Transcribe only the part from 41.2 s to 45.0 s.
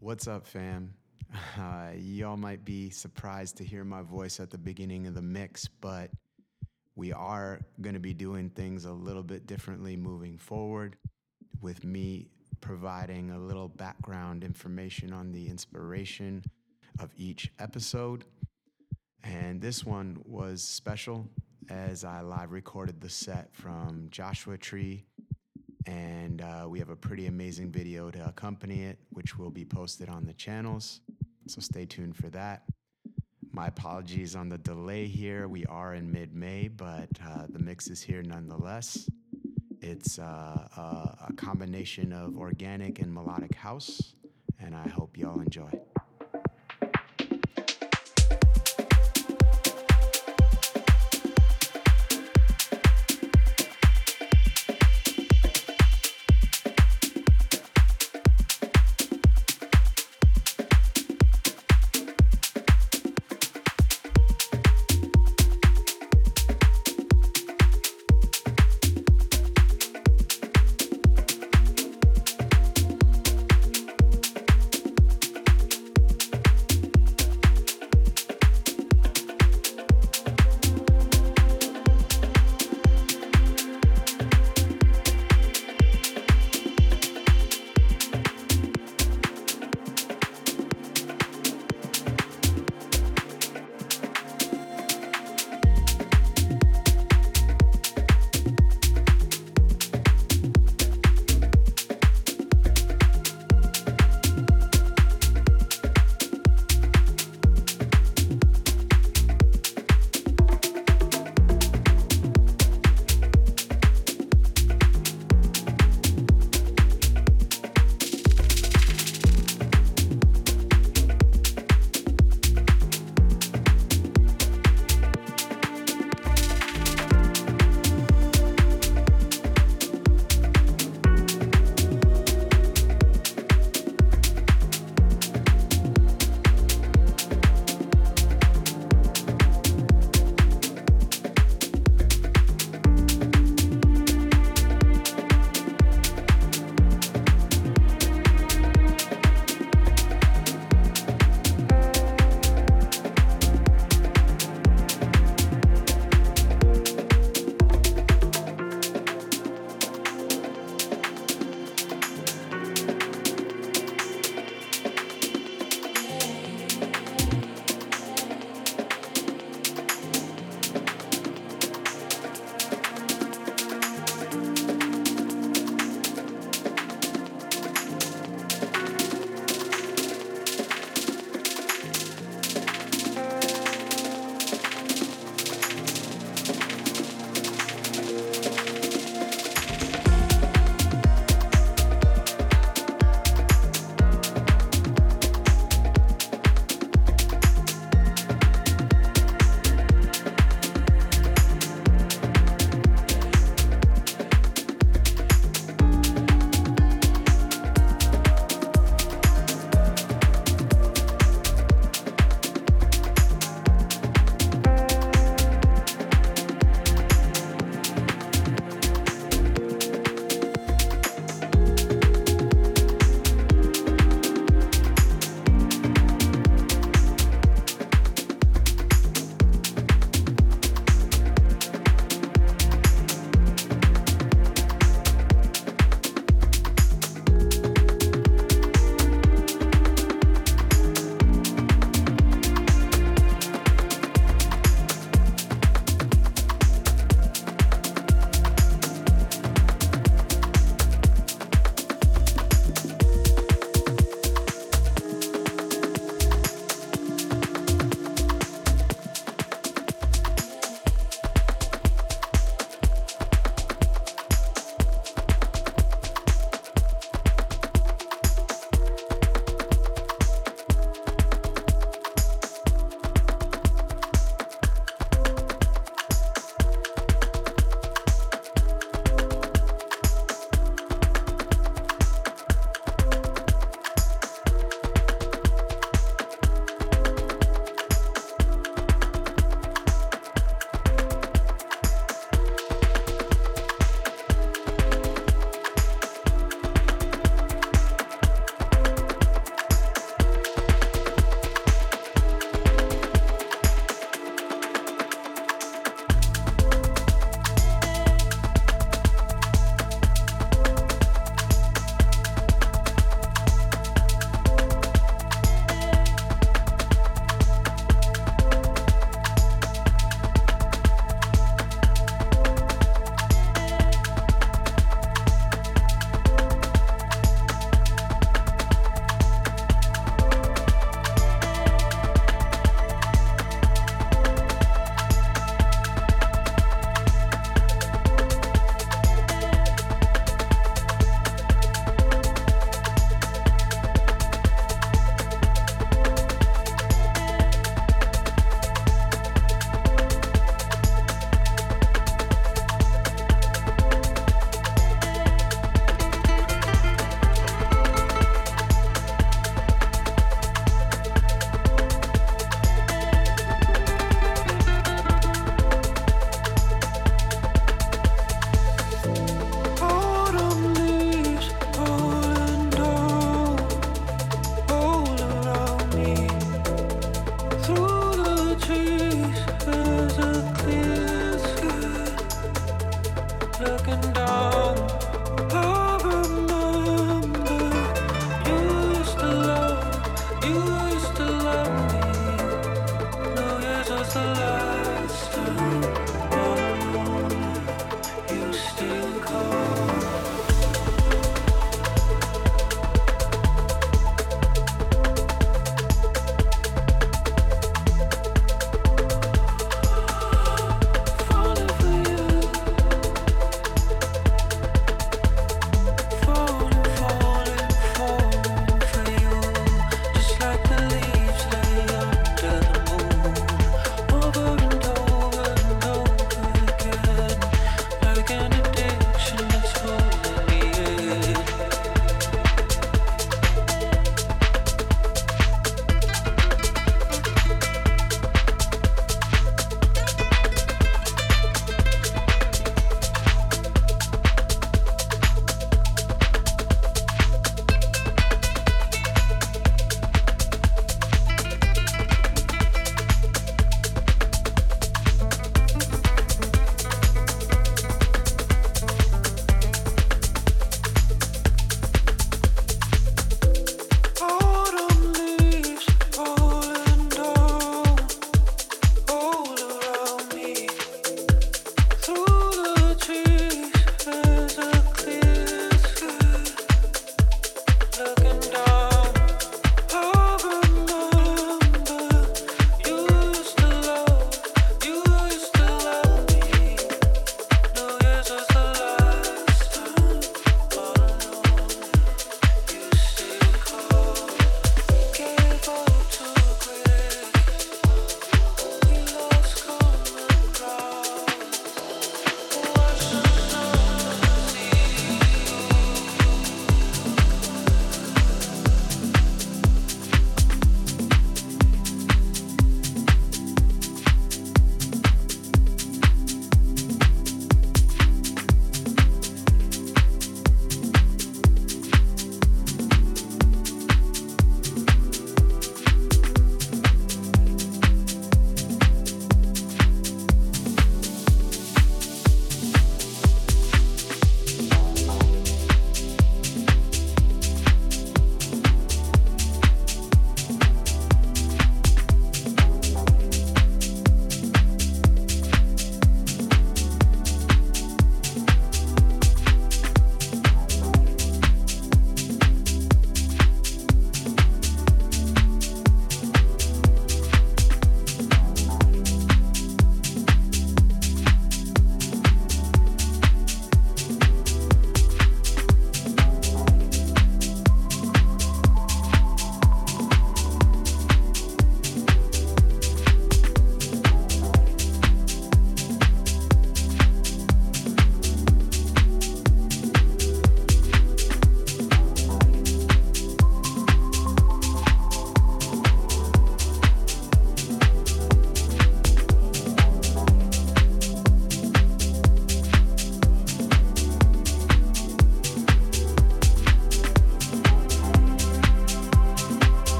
a combination of organic and melodic house, and I